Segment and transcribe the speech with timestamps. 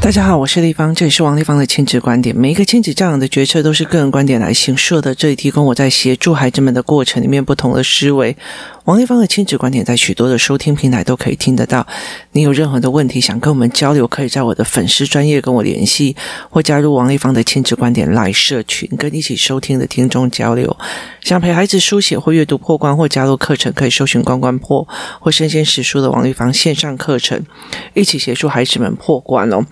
[0.00, 2.36] 大家好，我是丽芳，这里是王丽芳的亲子观点。
[2.36, 8.36] 每一个亲子教养的决策都是个人观点来形设的，这里提供我在协助孩子们的过程里面不同的思维。
[8.84, 11.86] 王立芳的亲子观点在许多的收听平台都可以听得到。
[12.32, 16.14] 你有任何的问题想跟我们交流，可以在我的粉丝专业跟我联系，
[16.50, 20.76] 或加入王立芳的亲子观点来社群，跟一起收听的听众交流。
[21.22, 24.86] 想陪孩子书写或阅读破关，或加入课程，可以搜寻关关破
[25.18, 27.42] 或身先识书的王立芳线上课程，
[27.94, 29.64] 一起协助孩子们破关哦。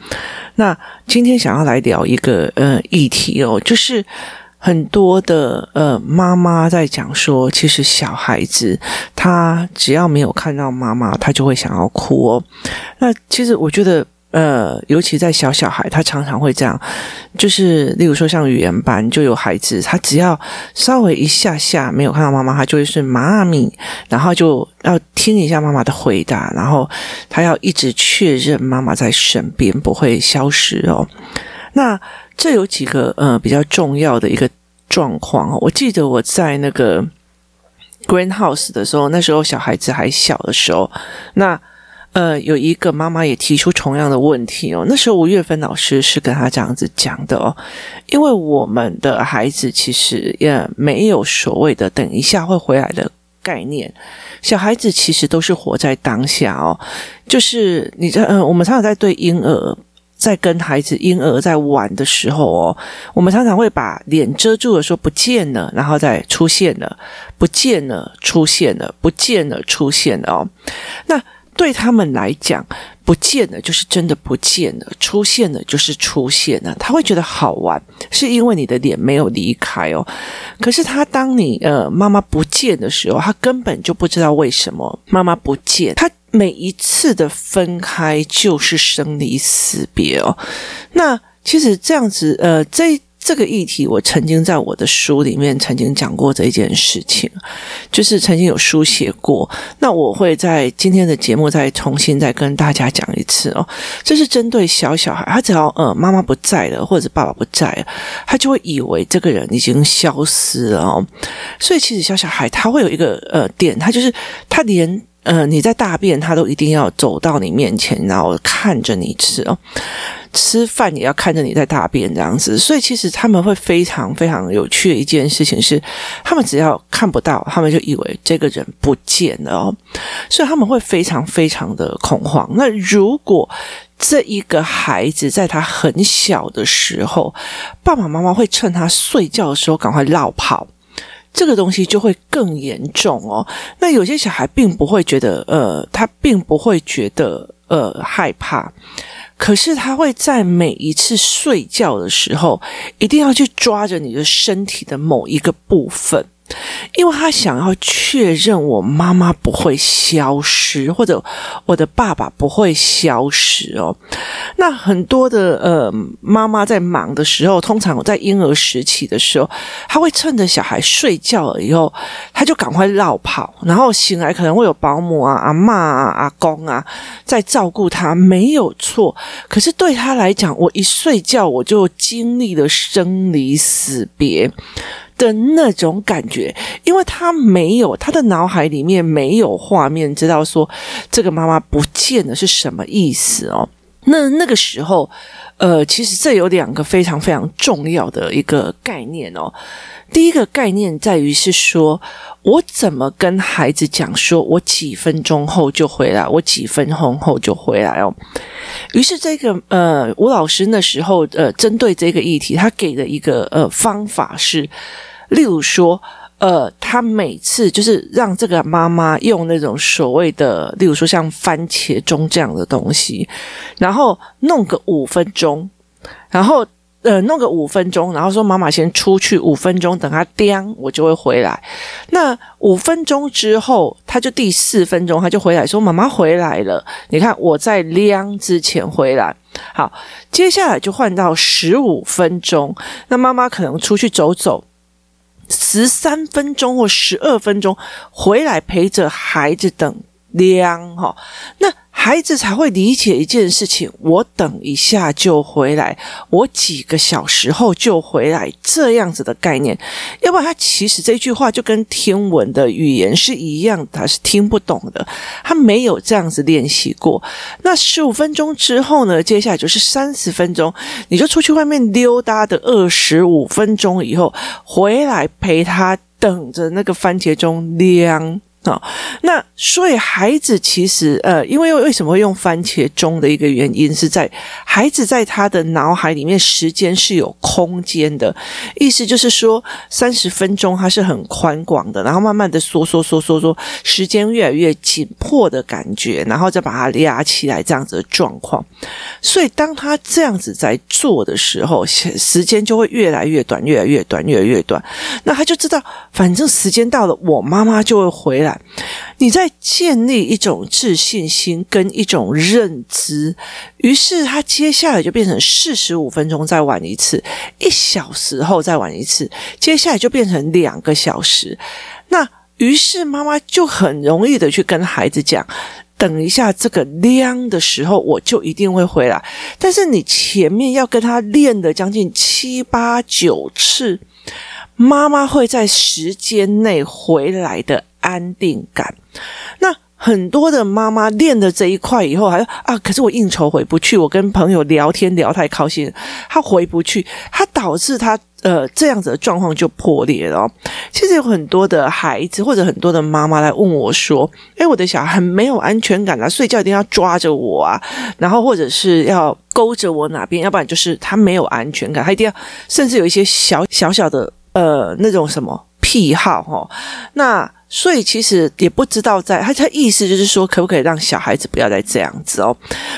[0.55, 4.03] 那今天想要来聊一个呃议题哦，就是
[4.65, 8.79] 很多的呃妈妈在讲说，其实小孩子
[9.17, 12.45] 他只要没有看到妈妈，他就会想要哭哦。
[13.01, 14.07] 那其实我觉得。
[14.33, 16.81] 呃，尤其在小小孩，他常常会这样，
[17.37, 20.41] 就是例如说像语言班，就有孩子，他只要
[20.75, 23.71] 稍微一下下没有看到妈妈，他就会是妈咪，
[24.09, 26.89] 然后就要听一下妈妈的回答，然后
[27.29, 31.07] 他要一直确认妈妈在身边，不会消失哦。
[31.75, 32.01] 那
[32.37, 34.49] 这有几个呃比较重要的一个
[34.89, 35.59] 状况哦。
[35.61, 37.05] 我记得我在那个
[38.07, 40.91] Greenhouse 的时候，那时候小孩子还小的时候，
[41.35, 41.61] 那。
[42.15, 44.85] 呃，有一个妈妈也提出同样的问题哦。
[44.87, 47.57] 那时候吴月芬老师是跟他这样子讲的哦，
[48.11, 53.11] 因为我们的孩子其实也没有所谓的等一下会回来的
[53.43, 53.91] 概念，
[54.43, 56.79] 小孩子其实都是活在当下哦。
[57.27, 59.79] 就是你在嗯、我们常常在对婴儿
[60.23, 62.77] 在跟孩子婴儿在玩的时候哦，
[63.13, 66.97] 我们常常会把脸遮住的说不见了，然后再出现了，
[67.37, 70.49] 不见了，出现了，不见了，出现了哦。
[71.07, 71.21] 那
[71.57, 72.65] 对他们来讲，
[73.05, 76.73] 不见了就是真的不见了，出现了就是出现了。
[76.79, 80.07] 他会觉得好玩，是因为你的脸没有离开哦。
[80.61, 85.95] 可是他当你呃妈妈不见的时候，他根本就不知道为什么妈妈不见。
[85.97, 90.37] 他每一次的分开就是生离死别哦。
[90.95, 93.01] 那其实这样子呃这。
[93.25, 97.31] 这个议题，我曾经在我的书里面曾经讲过这件事情，
[97.93, 99.49] 就是曾经有书写过。
[99.79, 103.65] 那我会在今天的节目再重新再跟大家讲一次哦。
[104.03, 107.87] 这是针对小小孩，他只要呃妈妈不在了，或者爸爸不在了，
[108.27, 111.07] 他就会以为这个人已经消失了哦。
[111.61, 114.13] 所以其实小小孩他会有一个呃点，他就是
[114.49, 119.57] 他连呃你在大便，他都一定要走到你面前，然后看着你吃哦。
[120.35, 125.81] 吃饭也要看着你在大便这样子，所以其实他们会非常非常有趣的一件事情是，
[126.25, 129.77] 他们只要看不到，他们就以为这个人不见了哦，
[130.31, 132.49] 所以他们会非常非常的恐慌。
[132.55, 133.47] 那如果
[133.99, 137.35] 这一个孩子在他很小的时候，
[137.85, 140.67] 爸爸妈妈会趁他睡觉的时候赶快落跑，
[141.33, 143.47] 这个东西就会更严重哦。
[143.79, 148.73] 那有些小孩并不会觉得，呃，他并不会觉得，呃，害怕。
[149.39, 152.61] 可是他会在每一次睡觉的时候，
[152.99, 156.25] 一定要去抓着你的身体的某一个部分。
[156.97, 161.23] 因为他想要确认我妈妈不会消失，或者
[161.65, 163.97] 我的爸爸不会消失哦。
[164.57, 169.49] 那很多的呃妈妈在忙的时候，通常我在婴儿时期的时候，
[169.89, 171.91] 他会趁着小孩睡觉了以后，
[172.35, 176.85] 他就赶快绕跑，然后醒来可能会有保姆啊、阿嬷啊、阿公啊
[177.25, 179.15] 在照顾他，没有错。
[179.49, 184.51] 可是对他来讲，我一睡觉我就经历了生离死别。
[185.23, 186.53] 的那种感觉，
[186.83, 190.69] 因为他没有，他的脑海里面没有画面，知道说
[191.11, 193.69] 这个妈妈不见了是什么意思哦。
[194.05, 195.09] 那那个时候，
[195.59, 199.53] 呃，其实这有两个非常非常重要的一个概念哦。
[200.11, 202.01] 第一个概念在于是说，
[202.43, 208.13] 我怎么跟孩子讲，说我几分钟后就回来，我几分钟后就回来哦。
[208.93, 214.69] 于是这个呃，吴老师那时候呃，针对这个议题，他给的一个呃方法是。
[215.33, 216.01] 例如说，
[216.39, 223.29] 呃，他每次就是让这个妈妈用那种所谓的，例如说像番茄钟这样的东西，
[223.79, 225.69] 然后弄个五分钟，
[226.29, 226.67] 然后
[227.03, 231.63] 呃弄个五分钟，然后说妈妈先出去五分钟，等他叮，我就会回来。
[232.11, 239.35] 那五分钟之后，他就第四分钟他就回来说妈妈回来了，你看我在亮之前回来。
[239.73, 239.93] 好，
[240.31, 242.75] 接下来就换到十五分钟，
[243.09, 244.65] 那妈妈可能出去走走。
[245.53, 247.77] 十三分钟或十二分钟
[248.11, 249.95] 回来陪着孩子等
[250.31, 251.15] 量哈，
[251.59, 255.97] 那孩子才会理解一件事情：我等一下就回来，
[256.31, 259.79] 我几个小时后就回来，这样子的概念。
[260.21, 265.07] 要不然，他其实这句话就跟天文的语言是一样，他是听不懂的，
[265.45, 267.23] 他没有这样子练习过。
[267.63, 269.23] 那十五分钟之后呢？
[269.23, 270.75] 接下来就是三十分钟，
[271.09, 274.35] 你就出去外面溜达的二十五分钟以后
[274.65, 278.41] 回来陪他，等着那个番茄钟亮。
[278.65, 278.83] 好、哦，
[279.23, 284.31] 那所以孩子其实呃，因为为什么会用番茄钟的一个原因是在
[284.65, 288.35] 孩子在他的脑海里面时间是有空间的，
[288.77, 298.65] 意思就是说三十分钟它是很宽广的，然后慢慢的缩缩缩缩缩，时间越来越紧迫的感觉，然后再把它压起来这样子的状况。
[299.21, 304.81] 所以当他这样子在做的时候，时间就会越来越短，越来越短，越来越短。
[305.25, 305.83] 那他就知道，
[306.13, 308.52] 反正时间到了，我妈妈就会回来。
[309.19, 313.35] 你在建立一种自信心跟一种认知，
[313.79, 317.23] 于是他接下来就变成四十五分钟再玩一次，
[317.59, 321.59] 一小时后再玩一次，接下来就变成两个小时。
[322.09, 322.29] 那
[322.59, 325.47] 于是妈妈就很容易的去跟孩子讲，
[325.97, 329.25] 等一下这个亮的时候，我就一定会回来。
[329.59, 333.99] 但是你前面要跟他练的将近七八九次，
[334.77, 337.85] 妈妈会在时间内回来的。
[338.03, 338.95] 安定感。
[339.61, 345.93] 那很多的妈妈练了这一块以后，还说啊，可是我应酬回不去，我跟朋友聊天聊太高兴，
[346.29, 350.45] 他回不去，他导致他呃这样子的状况就破裂了。
[350.91, 354.29] 其实有很多的孩子或者很多的妈妈来问我说
[354.59, 357.81] ：“诶，我的小孩很没有安全感啊，睡觉一定要抓着我啊，
[358.19, 362.35] 然后或者是要勾着我哪边，要不然就是他没有安全感，他一定要，
[362.69, 366.69] 甚至有一些小小小的呃那种什么癖好哦，
[367.13, 372.55] 那。”所以其实也不知道在他他意思就是说，可不可以让小孩子不要再这样子哦？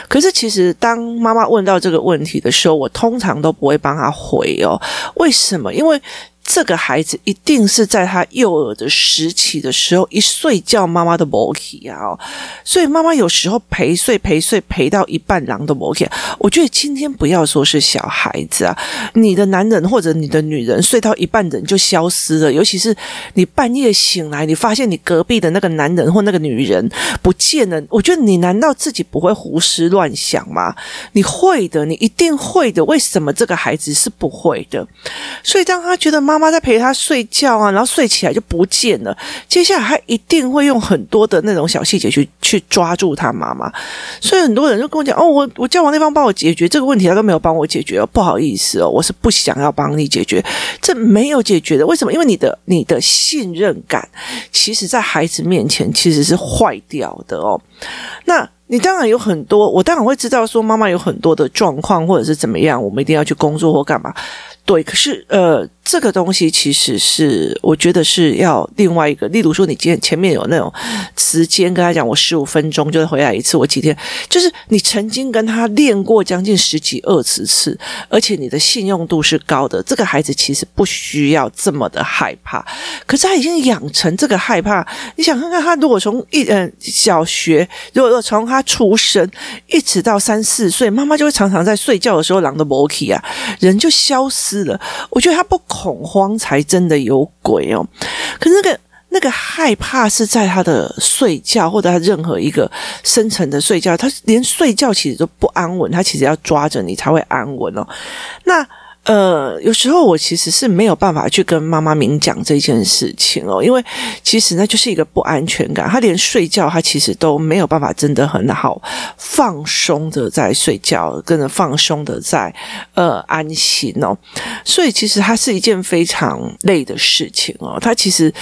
[0.08, 4.74] 可是其实当妈妈问到这个问题的时候，我通常都不会帮他回哦。
[5.14, 5.72] 为什么？
[5.72, 6.02] 因为。
[6.46, 12.18] 这个孩子一定是在他幼儿的时期的时候，一睡觉妈妈都没起啊，哦，
[12.62, 16.06] 所以妈妈有时候陪睡陪睡陪到一半，狼都没起。
[16.38, 18.78] 我觉得今天不要说是小孩子啊，
[19.14, 22.94] 你的男人或者你的女人睡到一半人就消失了，尤其是
[23.32, 26.86] 你半夜醒来，你发现你隔壁的那个男人或那个女人
[27.22, 30.76] 不见了，我觉得你难道自己不会胡思乱想吗？
[31.12, 32.84] 你会的，你一定会的。
[32.84, 34.86] 为什么这个孩子是不会的？
[35.42, 36.33] 所以当他觉得妈。
[36.34, 39.16] 妈妈在陪他睡觉啊，然后睡起来就不见了。
[39.48, 43.72] 接下来他一定会用很多的那种小细节去去抓住他妈妈。
[44.20, 50.44] 所以很多人就跟我讲：“哦，我我叫王丽芳帮我解决这个问题，他都没有帮我解决，不好意思哦，我是不想要帮你解决，
[50.82, 51.86] 这没有解决的。
[51.86, 52.12] 为什么？
[52.12, 54.08] 因为你的你的信任感，
[54.50, 57.60] 其实在孩子面前其实是坏掉的哦。
[58.24, 64.12] 那你当然有很多，我当然会知道说妈妈有很多的状况或者是怎么样，我们一定要去工作或干嘛。
[64.64, 65.68] 对，可是呃。
[65.86, 69.28] 这个东西其实是，我觉得是要另外一个。
[69.28, 70.72] 例如说，你今天前面有那种
[71.14, 73.94] 时间跟他讲，我十五分钟就回来一次，我几天，
[74.26, 77.78] 就是你曾经跟他练过将近十几二十次，
[78.08, 79.82] 而且你的信用度是高的。
[79.82, 82.64] 这个孩子其实不需要这么的害怕，
[83.04, 84.84] 可是他已经养成这个害怕。
[85.16, 89.28] 你想看看他，如果从一嗯小学，如果说从他出生
[89.66, 93.22] 一直到三四岁，妈妈就会常常在睡觉的时候狼的摩起啊，
[93.58, 94.80] 人就消失了。
[95.10, 95.60] 我觉得他不。
[95.66, 97.84] 恐慌才真的有鬼哦！
[98.38, 102.70] 可是那个那个害怕是在他的睡觉，或者他任何一个
[103.02, 107.86] 深层的睡觉，他连睡觉其实都不安稳，他其实要抓着你才会安稳哦。
[108.44, 108.64] 那。
[109.04, 113.84] 呃，有时候我其实是没有办法去跟妈妈明讲这件事情哦，因为
[114.22, 115.88] 其实那就是一个不安全感。
[115.88, 118.80] 他连睡觉，他其实都没有办法真的很好
[119.18, 122.54] 放松的在睡觉，跟着放松的在
[122.94, 124.16] 呃安心哦。
[124.64, 127.78] 所以其实它是一件非常累的事情哦。
[127.80, 128.32] 他其实。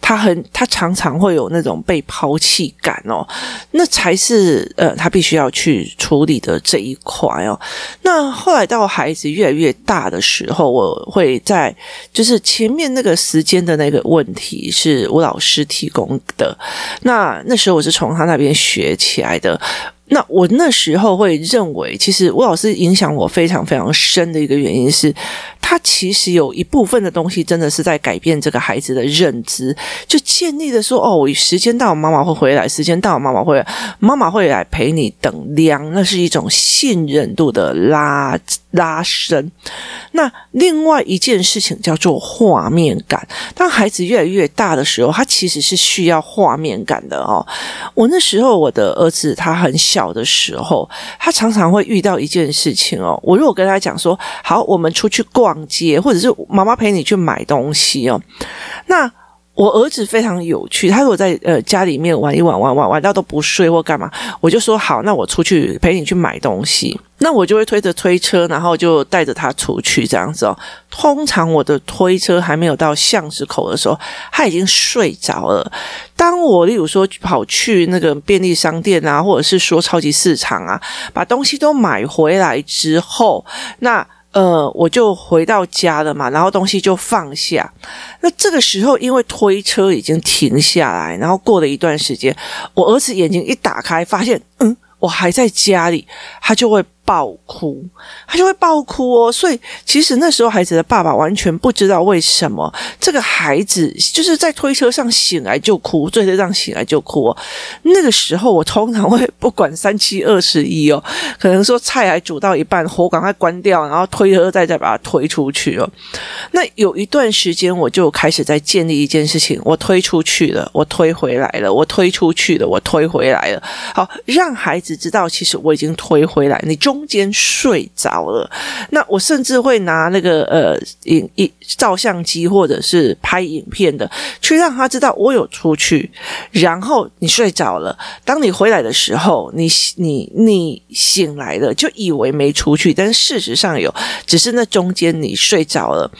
[0.00, 3.26] 他很，他常常会有那种被抛弃感哦，
[3.72, 7.58] 那才是呃，他必须要去处理的这一块哦。
[8.02, 11.74] 那后来到孩子越来越大的时候，我会在
[12.12, 16.56] 就是前面那个时间的那个问题是吴老师提供的，
[17.02, 19.60] 那那时候我是从他那边学起来的。
[20.12, 25.14] 那我那时候会认为，其实吴老师影响我非常非常深的一个原因是。
[25.60, 29.76] 他其实有一部分的东西真的是在改变这个孩子的认知，
[30.06, 33.66] 就建立的说哦，时间到，妈妈会回来，时间到，妈妈会来，
[33.98, 38.38] 妈妈会来陪你等量，那是一种信任度的拉
[38.70, 39.50] 拉伸。
[40.12, 47.44] 那另外一件事情叫做画面感，当孩子越来越大的时候，他其实是需要画面感的哦。
[47.94, 49.70] 我那时候我的儿子他很。
[49.80, 50.88] 小的时候，
[51.18, 53.18] 他常常会遇到一件事情哦。
[53.22, 58.20] 我如果跟他讲说，好，我们出去逛逛街，或者是妈妈陪你去买东西哦，
[58.86, 59.10] 那。
[59.52, 70.58] 我儿子非常有趣，他如果在呃家里面玩一玩玩玩玩到都不睡或干嘛，我就说好，那我出去陪你去买东西，那我就会推着推车，然后就带着他出去这样子哦。
[70.88, 73.98] 通常我的推车还没有到巷子口的时候，
[74.32, 75.70] 他已经睡着了。
[76.16, 80.80] 当我例如说跑去那个便利商店啊，或者是说超级市场啊，
[81.12, 83.44] 把东西都买回来之后，
[83.80, 84.06] 那。
[84.32, 87.72] 呃，我就回到家了嘛，然后东西就放下。
[88.20, 92.36] 那这个时候，因为推车已经停下来，然后过了一段时间，
[92.74, 96.06] 我儿子眼睛一打开，发现，嗯，我还在家里，
[96.40, 96.84] 他就会。
[97.04, 97.84] 爆哭，
[98.26, 99.32] 他就会爆哭哦。
[99.32, 107.36] 所以其实那时候孩子的爸爸完全不知道为什么这个孩子就是在推车上醒来就哭，推车上醒来就哭哦。
[107.82, 111.02] 那个时候我通常会不管三七二十一哦，
[111.40, 115.90] 可能说菜还煮到一半，火赶快关掉，然后推车再再把它推出去哦。
[116.52, 123.62] 那有一段时间我就开始在建立一件事情：我推出去了，我推回来了，我推出去了，我推回来了。
[123.94, 126.89] 好，让孩子知道其实我已经推回来，你就。
[126.90, 128.50] 中间睡着了，
[128.90, 134.10] 那我甚至会拿那个呃影影照相机或者是拍影片的，
[134.42, 136.10] 去让他知道我有出去，
[136.50, 143.94] 然后你睡着了，当你回来的时候，你你你醒来了，就以为没出去，但事实上有，
[144.26, 146.10] 只是那中间你睡着了，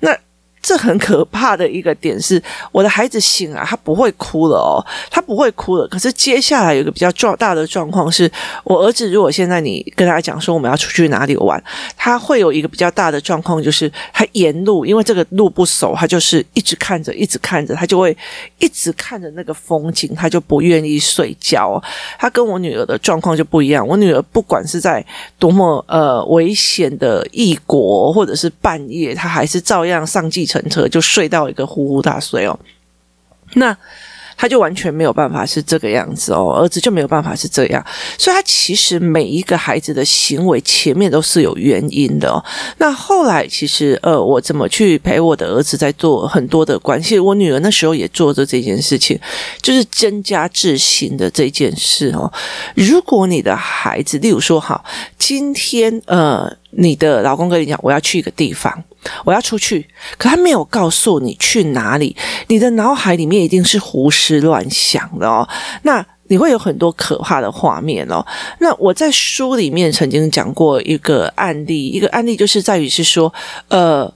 [0.00, 0.18] 那。
[0.60, 5.86] 这很可怕的一个点是，我的孩子醒了，他不会哭了哦，他不会哭了。
[5.88, 8.30] 可是接下来有一个比较重大的状况是，
[8.64, 11.62] 我儿子如果现在你跟他讲说我们要出去哪里玩，
[11.96, 18.16] 他会有一个比较大的状况，就是他沿路因为这个路不熟，他就是一直看着，一直看着，他就会
[18.58, 21.80] 一直看着那个风景，他就不愿意睡觉。
[22.18, 25.04] 他跟我女儿的状况就不一样，我女儿不管是在
[25.38, 32.58] 多么呃危险的异国，或者是半夜，她还是照样上计程车就睡到一个呼呼大睡哦，
[33.54, 33.76] 那
[34.40, 37.84] 他就完全没有办法是这个样子哦，儿子就没有办法是这样，
[38.16, 42.38] 所以他其实每一个孩子的行为前面都是有原因的哦。
[42.76, 49.18] 那后来其实呃，我怎么去陪我的儿子在做很多的关系，我女儿那时候也做着这件事情，
[49.60, 52.32] 就是增加自信的这件事哦。
[52.76, 54.84] 如果你的孩子，例如说好，
[55.18, 58.84] 今天呃，你的老公跟你讲，我要去一个地方。
[59.24, 62.16] 我要出去，可他没有告诉你去哪里，
[62.48, 65.48] 你的脑海里面一定是胡思乱想的哦。
[65.82, 68.24] 那你会有很多可怕的画面哦。
[68.58, 73.32] 那我在书里面曾经讲过一个案例，一个案例就是在于是说，
[73.68, 74.12] 呃。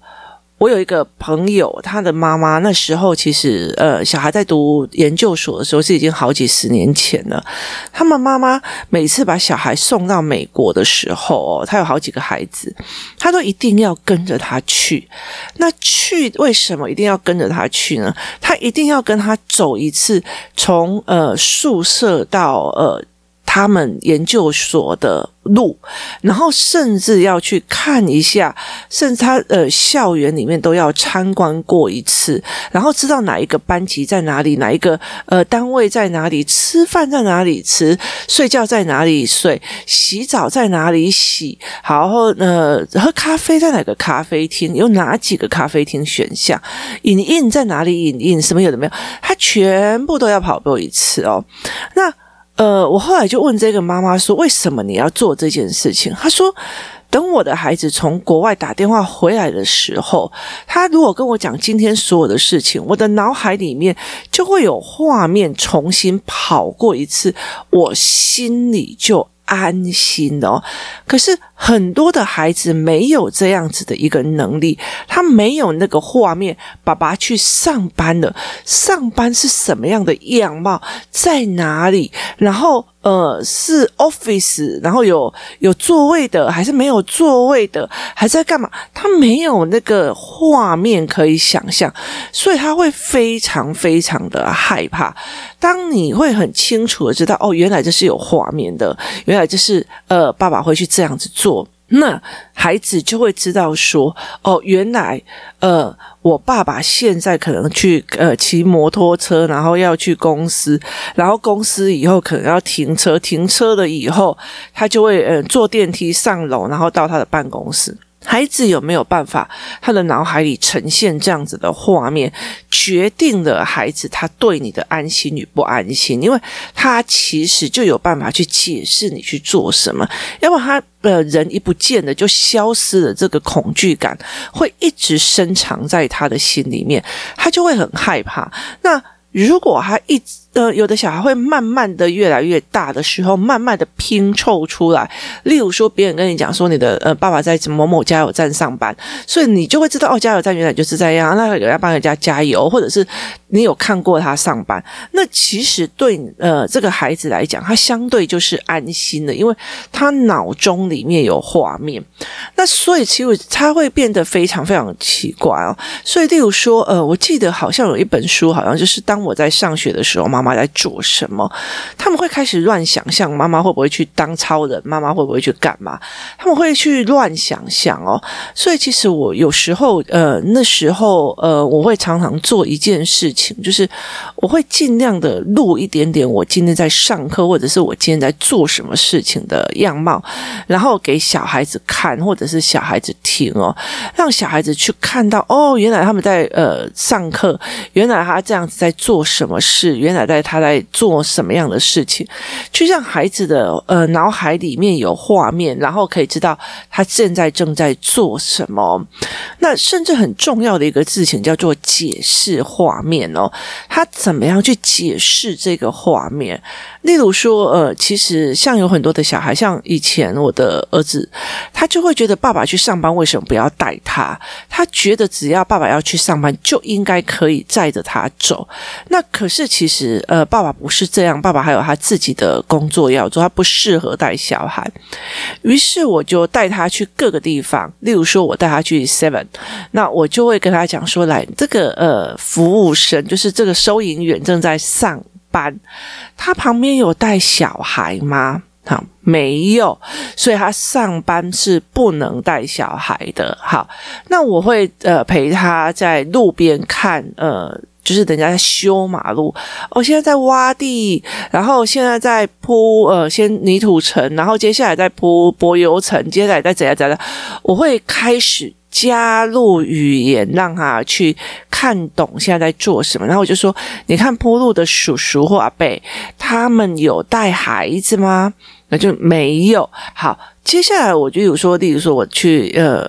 [0.62, 7.45] 我有一个朋友，他的妈妈那时候其实，呃，小孩在读研究所的时候是已经好几十年前了。
[7.92, 12.73] 他们妈妈每次把小孩送到美国的时候，哦，他有好几个孩子，
[13.19, 15.09] 他都一定要跟着他去。
[15.57, 18.14] 那去为什么一定要跟着他去呢？
[18.40, 20.23] 他一定要跟他走一次，
[20.57, 23.04] 从呃宿舍到呃。
[23.54, 25.76] 他们研究所的路，
[26.23, 28.56] 然后甚至要去看一下，
[28.88, 46.59] 甚至他呃校园里面都要参观过一次，然后知道哪一个班级在哪里，哪一个呃单位在哪里，吃饭在哪里吃，睡觉在哪里睡，洗澡在哪里洗，然后呃喝咖啡在哪个咖啡厅，有哪几个咖啡厅选项，
[47.02, 51.44] 影印在哪里影印，什么有的没有，他全部都要跑过一次哦，
[51.94, 52.11] 那。
[52.62, 56.54] 呃，我后来就问这个妈妈说：“为什么你要做这件事情？”她说
[57.11, 60.31] ：“等我的孩子从国外打电话回来的时候，
[60.64, 63.97] 他如果跟我讲今天所有的事情，我的脑海里面
[64.31, 67.35] 就会有画面重新跑过一次，
[67.71, 70.62] 我心里就。”安心哦，
[71.06, 76.56] 可是很多的孩子没有这样子的一个能力，他没有那个画面。
[76.82, 80.80] 爸爸去上班了，上班是什么样的样貌，
[81.11, 82.11] 在哪里？
[82.38, 82.87] 然后。
[83.02, 88.71] 呃，是 office，然后有有座位的，还是没有座位的，还在干嘛？
[88.94, 91.92] 他没有那个画面可以想象，
[92.32, 95.14] 所以他会非常非常的害怕。
[95.59, 101.66] 当你会很清楚的知道，哦，原来这是有画面的，原来这是呃，爸爸会去这样子做。
[101.92, 102.20] 那
[102.54, 105.20] 孩子就会知道说，哦，原来，
[105.61, 110.80] 呃，我爸爸现在可能去呃骑摩托车，然后要去公司，
[111.14, 114.37] 然后公司以后可能要停车，停车了以后，
[114.72, 117.96] 他就会呃坐电梯上楼，然后到他的办公室。
[118.24, 119.48] 孩子有没有办法，
[119.80, 122.32] 他的脑海里呈现这样子的画面，
[122.70, 126.40] 决定了孩子他对你的安心与不安心，因为
[126.74, 130.08] 他其实就有办法去解释你去做什么，
[130.40, 134.16] 要不他的人一不见了就消失了，这个恐惧感
[134.52, 137.02] 会一直深藏在他的心里面，
[137.36, 138.50] 他就会很害怕。
[138.82, 139.02] 那
[139.32, 140.22] 如果他一
[140.54, 145.10] 呃，有的小孩会慢慢的越来越大的时候，慢慢的拼凑出来。
[145.44, 148.94] 例如说，别人跟你讲说，你的呃爸爸在某某加油站上班，
[149.26, 151.34] 所以你就会知道哦，加油站原来就是这样。
[151.38, 153.06] 那有人要帮人家加油，或者是
[153.52, 154.82] 你有看过他上班，
[155.12, 159.54] 那其实对呃这个孩子来讲，他相对就是安心的，因为
[159.92, 162.02] 他脑中里面有画面。
[162.56, 165.76] 那所以其实他会变得非常非常奇怪哦。
[166.02, 170.32] 所以例如说，呃，我记得好像有一本书，好像就是当我在上学的时候。
[170.32, 171.47] 妈妈在做什么？
[171.99, 174.80] 他们会开始乱想象，妈妈会不会去当超人？
[174.82, 176.00] 妈妈会不会去干嘛？
[176.38, 178.18] 他们会去乱想象哦。
[178.54, 183.88] 所以其实我有时候，呃，那时候，呃，我会常常做一件事情，就是
[184.37, 190.22] 我会尽量的录一点点我今天在上课，或者是我今天在做什么事情的样貌，
[190.66, 193.76] 然后给小孩子看，或者是小孩子听哦，
[194.16, 197.61] 让小孩子去看到哦，原来他们在呃上课，
[197.92, 200.22] 原来他这样子在做什么事，原来。
[200.22, 202.25] 在他在做什么样的事情，
[202.72, 206.56] 去让孩子的呃脑海里面有画面，然后可以知道
[206.88, 209.04] 他现在正在做什么。
[209.58, 213.50] 那甚至很重要的一个事情叫做解释画面哦，
[213.88, 216.60] 他怎么样去解释这个画面？
[217.02, 221.28] 例如说，呃，其实像有很多的小孩，像以前我的儿子，
[221.72, 224.38] 他就会觉得爸爸去上班为什么不要带他？
[224.68, 228.66] 他觉得只要爸爸要去上班，就应该可以载着他走。
[229.08, 230.22] 那可是其实。
[230.28, 234.90] 呃，爸爸不是这样，爸爸还有他自己的工作要做，他不适合带小孩。
[235.62, 239.44] 于是我就带他去各个地方，例如说，我带他去 Seven，
[239.90, 245.74] 那我就会跟他讲说，来，这个呃，服务生就是这个收银员正在上班，
[246.36, 248.62] 他旁边有带小孩吗？
[248.84, 249.96] 好，没有，
[250.36, 253.56] 所以他上班是不能带小孩的。
[253.60, 253.88] 好，
[254.28, 257.80] 那我会呃陪他在路边看呃。
[258.04, 259.54] 就是人家在修马路，
[259.90, 267.18] 哦，现在在挖地，然后现在在铺呃，先泥土层，然后接下来再铺柏油层，接下来再怎样怎样，
[267.62, 271.37] 我会开始加入语言，让他去
[271.70, 273.26] 看懂现在在做什么。
[273.26, 273.74] 然后我就说，
[274.07, 275.87] 你看铺路的叔叔或阿伯，
[276.37, 278.53] 他们有带孩子吗？
[278.88, 279.88] 那就没有。
[280.12, 283.09] 好，接下来我就有说，例如说我去呃。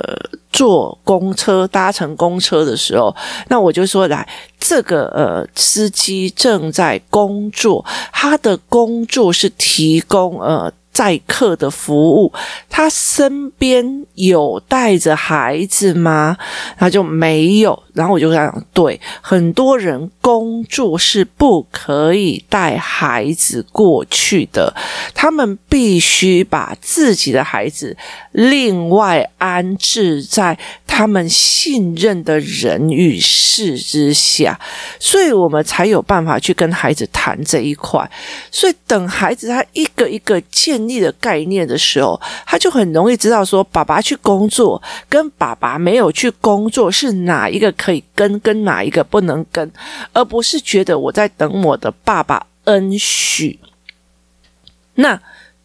[0.54, 3.14] 坐公车，搭乘公车的时候，
[3.48, 4.24] 那我就说，来，
[4.66, 10.72] 这个呃司机正在工作，他的工作是提供呃。
[10.94, 12.32] 载客的服务，
[12.70, 16.38] 他身边有带着孩子吗？
[16.78, 17.82] 他就没有。
[17.94, 24.72] 然后我就想，对，很多人工作是不可以带孩子过去的，
[25.16, 27.98] 他们必须把自己的孩子
[28.32, 34.53] 另外安置在他们信任的人与事之下，
[35.00, 38.08] 所以我们才有办法去跟孩子谈这一块。
[38.52, 40.84] 所以等孩子他一个一个建。
[40.84, 49.72] 立的概念的时候，他就很容易知道说，爸爸去工作跟爸爸没有去工作是哪一个可以跟，跟哪一个不能跟，
[50.12, 53.58] 而不是觉得我在等我的爸爸恩许。
[54.96, 55.18] 那。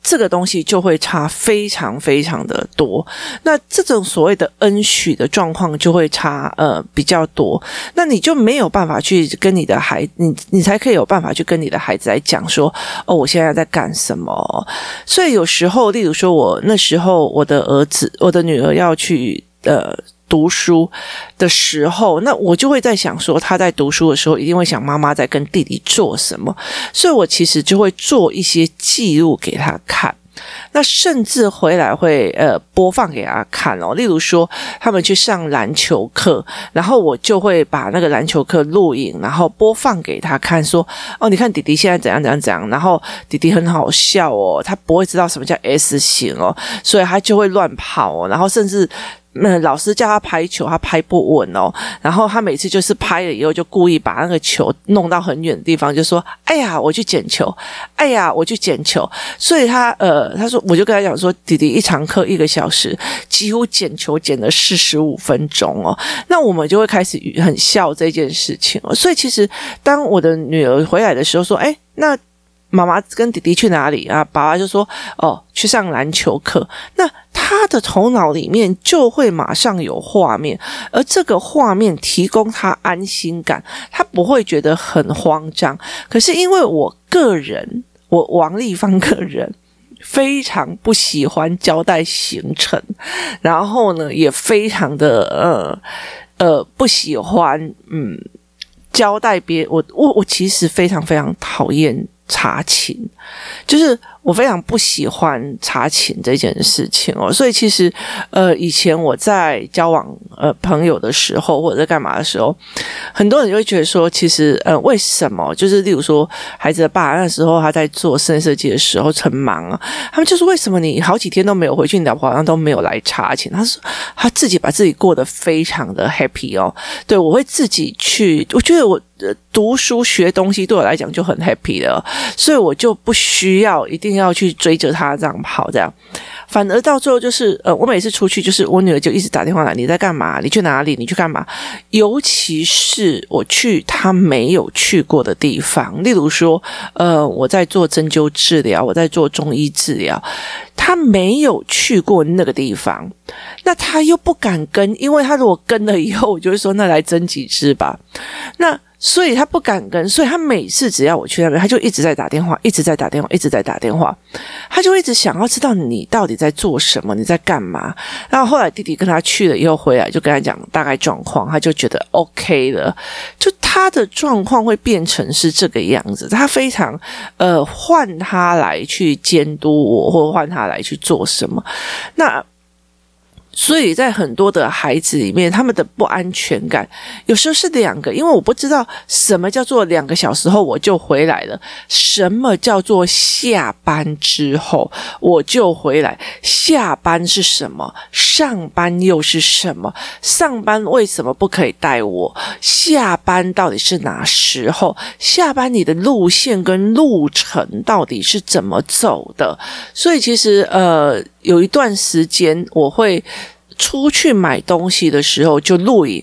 [0.08, 3.06] 这个东西就会差非常非常的多，
[3.42, 14.66] 那这种所谓的恩许的状况就会差呃比较多，那你就没有办法去跟你的孩，你你才可以有办法去跟你的孩子来讲说，哦，我现在在干什么？
[15.04, 19.94] 所以有时候，例如说我那时候我的儿子、我的女儿要去呃。
[20.28, 20.90] 读书
[21.36, 26.56] 的时候，那我就会在想说，他在读书的时候一定会想妈妈在跟弟弟做什么，
[26.92, 30.14] 所以我其实就会做一些记录给他看。
[30.70, 40.86] 那甚至回来会呃播放给他看哦，例如说他们去上篮球课，然后我就会把那个篮球课录影，然后播放给他看，说
[41.18, 48.88] 哦，你看弟弟现在怎样怎样怎样，然后弟弟很好笑哦，他不会知道什么叫 S 型哦，所以他就会乱跑哦，然后甚至。
[49.34, 51.72] 那老师叫他拍球，他拍不稳哦。
[52.00, 57.54] 然后他每次就是拍了以后，就故意把那个球弄到很远的地方，就说：“哎呀，我去捡球！
[57.94, 65.96] 哎呀，我去捡球！”所以他呃，他说，我就跟他讲说：“弟弟一堂课一个小时，几乎捡球捡了四十五分钟哦。”
[66.28, 68.94] 那我们就会开始很笑这件事情哦。
[68.94, 69.48] 所以其实
[69.82, 72.16] 当我的女儿回来的时候说：“哎，那
[72.70, 77.58] 妈妈跟弟弟去哪里啊？”爸爸就说：“哦，去上篮球课。”那他。
[77.68, 80.58] 的头脑里面就会马上有画面，
[80.90, 85.78] 而这个画面提供他安心感，他不会觉得很慌张。
[86.08, 89.52] 可是因为我个人，我王丽芳个人
[90.00, 92.80] 非常不喜欢交代行程，
[93.42, 95.24] 然后呢，也非常的
[96.38, 98.18] 呃呃不喜欢嗯
[98.92, 103.08] 交代别我我我其实非常非常讨厌查寝，
[103.66, 103.98] 就是。
[104.28, 107.90] 我非常不喜欢查寝这件事情哦，所以其实，
[108.28, 112.54] 呃，以前我在交往呃朋友的时候，或者在干嘛的时候，
[113.14, 115.54] 很多人就会觉得说，其实，呃，为什么？
[115.54, 119.80] 就是例如说，孩子的爸那时候他在做室内设计的时候很忙啊，
[120.12, 123.50] 他们就说，为什么你好几天都没有回去，你老婆好像都没有来查寝？
[123.50, 123.80] 他说
[124.14, 126.70] 他自己把自己过得非常的 happy 哦，
[127.06, 129.00] 对，我会自己去，我觉得我
[129.50, 132.04] 读书学东西对我来讲就很 happy 了，
[132.36, 134.17] 所以我就不需要一定。
[134.18, 135.92] 要去追着他这样跑，这样
[136.48, 140.40] 反而到最后就是，呃，我每次出去就是我女儿就一直打电话来，你在干嘛？
[140.40, 140.96] 你去哪里？
[140.98, 141.46] 你去干嘛？
[141.90, 146.62] 尤其是我去她没有去过的地方，例如说，
[146.94, 150.22] 呃，我在做针灸治疗，我在做中医治疗，
[150.74, 153.10] 她没有去过那个地方，
[153.64, 157.98] 那她又不敢跟，因为她如果跟了以后，我就会说，那来针几支吧，
[158.56, 158.78] 那。
[158.98, 164.16] 所以他不敢跟，所以他每次只要我去那边，他就一直在打电话，一直在打电话，一直在打电话。
[164.68, 167.94] 他就一直想要知道你到底在做什么，你在干嘛。
[168.28, 172.94] 然后后来弟弟跟他去了以后回来，就跟他讲大概状况，他就觉得 OK 了。
[173.38, 176.98] 就他的状况会变成是这个样子，他非常
[177.36, 181.64] 呃换他来去监督我，或换他来去做什么。
[182.16, 182.44] 那。
[183.60, 186.88] 所以在很多的孩子里面，他们的不安全感
[187.26, 196.16] 有时候是两个，因为我不知道什么叫做两个小时后我就回来了，什么叫做下班之后我就回来。
[196.40, 197.92] 下班是什么？
[198.12, 199.92] 上班又是什么？
[200.22, 202.32] 上班为什么不可以带我？
[202.60, 204.96] 下班到底是哪时候？
[205.18, 209.58] 下班你的路线跟路程到底是怎么走的？
[209.92, 211.20] 所以其实呃。
[211.48, 213.24] 有一段时间，我会
[213.78, 216.22] 出去买东西的时候就录影。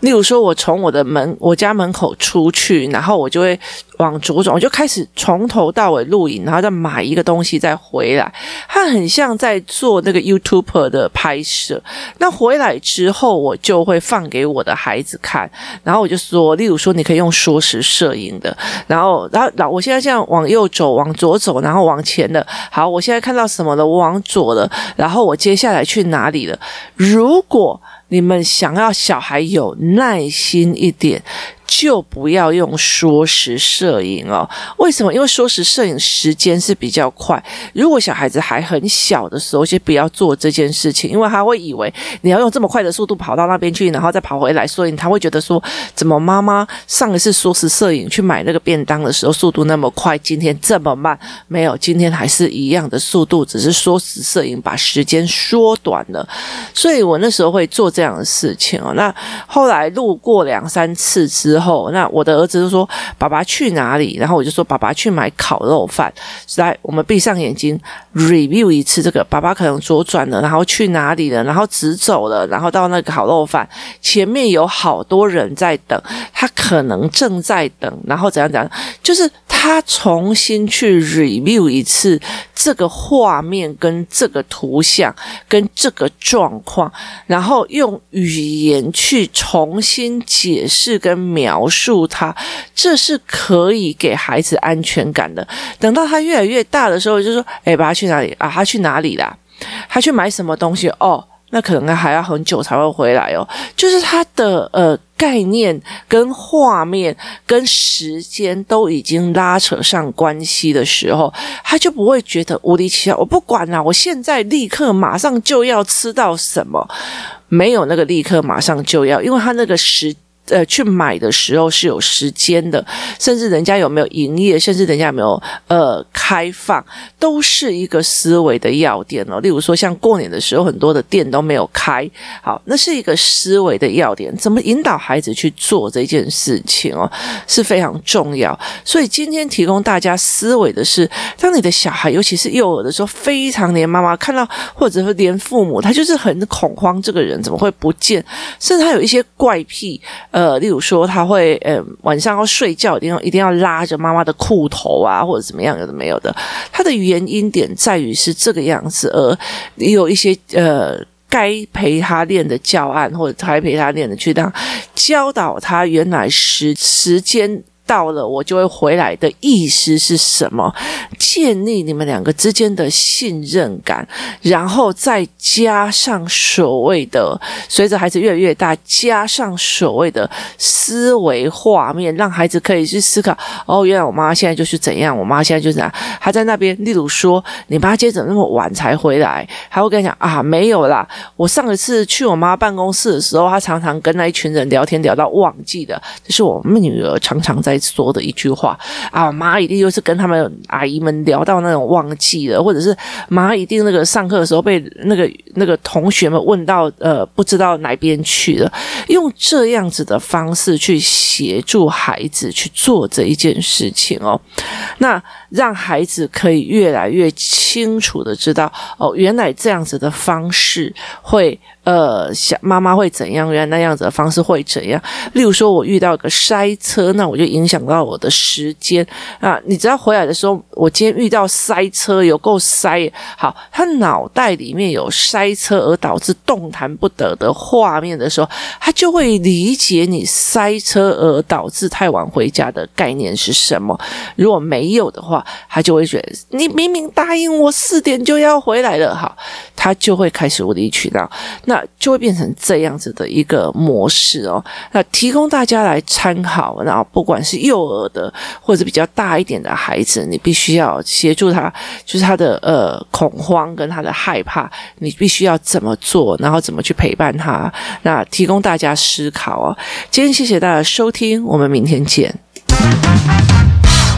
[0.00, 3.58] 例如说，我从我的门、我家门口出去，然后我就会
[3.98, 8.32] 往左转，我就开始从头到尾录影，然后再买一个东西再回来。
[8.66, 11.82] 它很像在做那个 YouTuber 的拍摄。
[12.18, 15.50] 那回来之后，我就会放给我的孩子看，
[15.84, 18.56] 然后我就说，例如说，你可以用缩时摄影的，
[18.86, 22.44] 然后，然后，然我现在这样往右走，往左走，然后往前的。
[22.70, 23.86] 好，我现在看到什么了？
[23.86, 26.58] 我往左了，然后我接下来去哪里了？
[26.94, 31.22] 如果你们想要小孩有耐心一点，
[31.68, 34.48] 就不要用缩时摄影哦。
[34.78, 35.12] 为什么？
[35.12, 37.40] 因为缩时摄影时间是比较快。
[37.74, 45.62] 如果小孩子还很小的时候，先不要做这件事情，因为他会以为你要用这么快的速度跑到那边去，然后再跑回来，所以他会觉得说，
[45.94, 51.18] 怎么妈妈上一次缩时摄影去买那个便当的时候速度那么快，今天这么慢？
[51.48, 56.26] 没有，今天还是一样的速度，只是缩时摄影把时间缩短了。
[56.72, 58.94] 所以我那时候会做这样的事情哦。
[58.94, 59.14] 那
[59.46, 61.57] 后来路过两三次之。
[61.58, 66.12] 后，那我的儿子就说：“爸爸去哪里？”然后我就说：“爸爸去买烤肉饭。”
[66.56, 67.78] 来，我们闭上眼睛
[68.14, 69.24] review 一次这个。
[69.24, 71.42] 爸爸可能左转了，然后去哪里了？
[71.44, 73.68] 然后直走了，然后到那个烤肉饭
[74.00, 76.00] 前面有好多人在等，
[76.32, 78.70] 他可能正在等，然后怎样怎样，
[79.02, 79.30] 就是。
[79.60, 82.18] 他重新去 review 一次
[82.54, 85.12] 这个画面跟这个图像
[85.48, 86.90] 跟这个状况，
[87.26, 92.32] 然后用语言去重新解释跟描述它，
[92.72, 95.46] 这是可以给孩子安全感的。
[95.80, 98.48] 等到他越来越大的时候，就说：“哎，爸爸去哪里啊？
[98.48, 99.36] 他去哪里啦？
[99.88, 100.88] 他去买什么东西？
[101.00, 103.40] 哦。”那可能还要很久才会回来哦，
[103.74, 105.78] 就是他的呃概念
[106.08, 111.30] 跟画面跟时间都已经拉扯上关系的时候，
[111.62, 113.16] 他就不会觉得无理取闹。
[113.18, 116.88] 我不管啦，我现在立刻马上就要吃到什么，
[117.48, 120.14] 没有那个立刻马上就要，因为他那个时。
[120.50, 122.84] 呃，去买的时候是有时间的，
[123.18, 126.84] 甚至人家有没有营业，甚至人家有没有呃开放，
[127.18, 129.40] 都是一个思维的要点哦。
[129.40, 132.08] 例如说，像过年的时候，很多的店都没有开，
[132.42, 134.34] 好，那是一个思维的要点。
[134.36, 137.10] 怎么引导孩子去做这件事情哦，
[137.46, 138.58] 是非常重要。
[138.84, 141.08] 所以今天提供大家思维的是，
[141.38, 148.24] 当你的小孩，尤其是幼儿的时候，非常连妈妈看到，或者说连父母，他就是很恐慌，这个人怎么会不见？
[148.58, 150.00] 甚至他有一些怪癖。
[150.38, 156.34] 呃例如说他会呃晚上要睡觉一定要一定要拉着妈妈的裤头啊，或者怎么样有的没有的，
[156.70, 159.36] 他的原因点在于是这个样子，而
[159.76, 161.04] 有一些呃。
[161.30, 164.50] 该陪他练的教案，或者该陪他练的去当
[164.94, 167.62] 教导他，原来时时间。
[167.88, 170.70] 到了我就会回来的意思是什么？
[171.18, 174.06] 建立你们两个之间的信任感，
[174.42, 183.36] 然后再加上所谓的随着孩子越来越大，加上所谓的思维画面，让孩子可以去思考。
[183.64, 185.90] 哦，原来我妈现在就是怎样，我妈现在就是怎样。
[186.20, 189.48] 她在那边，例如说，你妈今天怎么那么晚才回来？
[189.70, 197.77] 还会跟你讲啊，没有啦，我上一次去我妈办公室的时候，她常常跟那一群人聊天聊到忘记的，这是我们女儿常常在。
[197.78, 198.78] 说的一句话。
[199.10, 202.96] 啊，妈一定又是跟他们阿姨们聊到那种忘记了，或者是
[203.28, 208.72] 妈一定那个上课的时候被那个那个同学们问到呃不知道哪边去了，
[209.08, 214.40] 用这样子的方式去协助孩子去做这一件事情哦，
[214.98, 221.58] 那让孩子可以越来越清楚的知道哦，原来这样子的方式会。
[221.84, 223.50] 呃，想妈妈会怎样？
[223.50, 225.02] 原来那样子的方式会怎样？
[225.32, 229.06] 例如说，我遇到一个塞车，那我就影响到我的时间
[229.40, 229.58] 啊！
[229.64, 233.10] 你只要回来的时候，我今天遇到塞车，有够塞。
[233.38, 238.48] 好，他脑袋里面有塞塞车而导致动弹不得的画面的时候，
[238.80, 243.98] 他就会理解你塞车而导致太晚回家的概念是什么。
[244.36, 249.14] 如果没有的话，他就会觉得你明明答应我四点就要回来了。
[249.14, 249.36] 好，
[249.74, 251.30] 他就会开始无理取闹。
[251.64, 256.82] 那就会变成这样子的一个模式哦，那提供大家来参考。
[256.82, 261.72] 然后不管是幼儿的或者比较大一点的孩子，你必须要协助他，
[262.04, 267.72] 就是他的呃恐慌跟他的害怕，你必须需要怎么做，然后怎么去陪伴他。
[268.02, 269.76] 那提供大家思考哦。
[270.10, 272.34] 今天谢谢大家收听，我们明天见。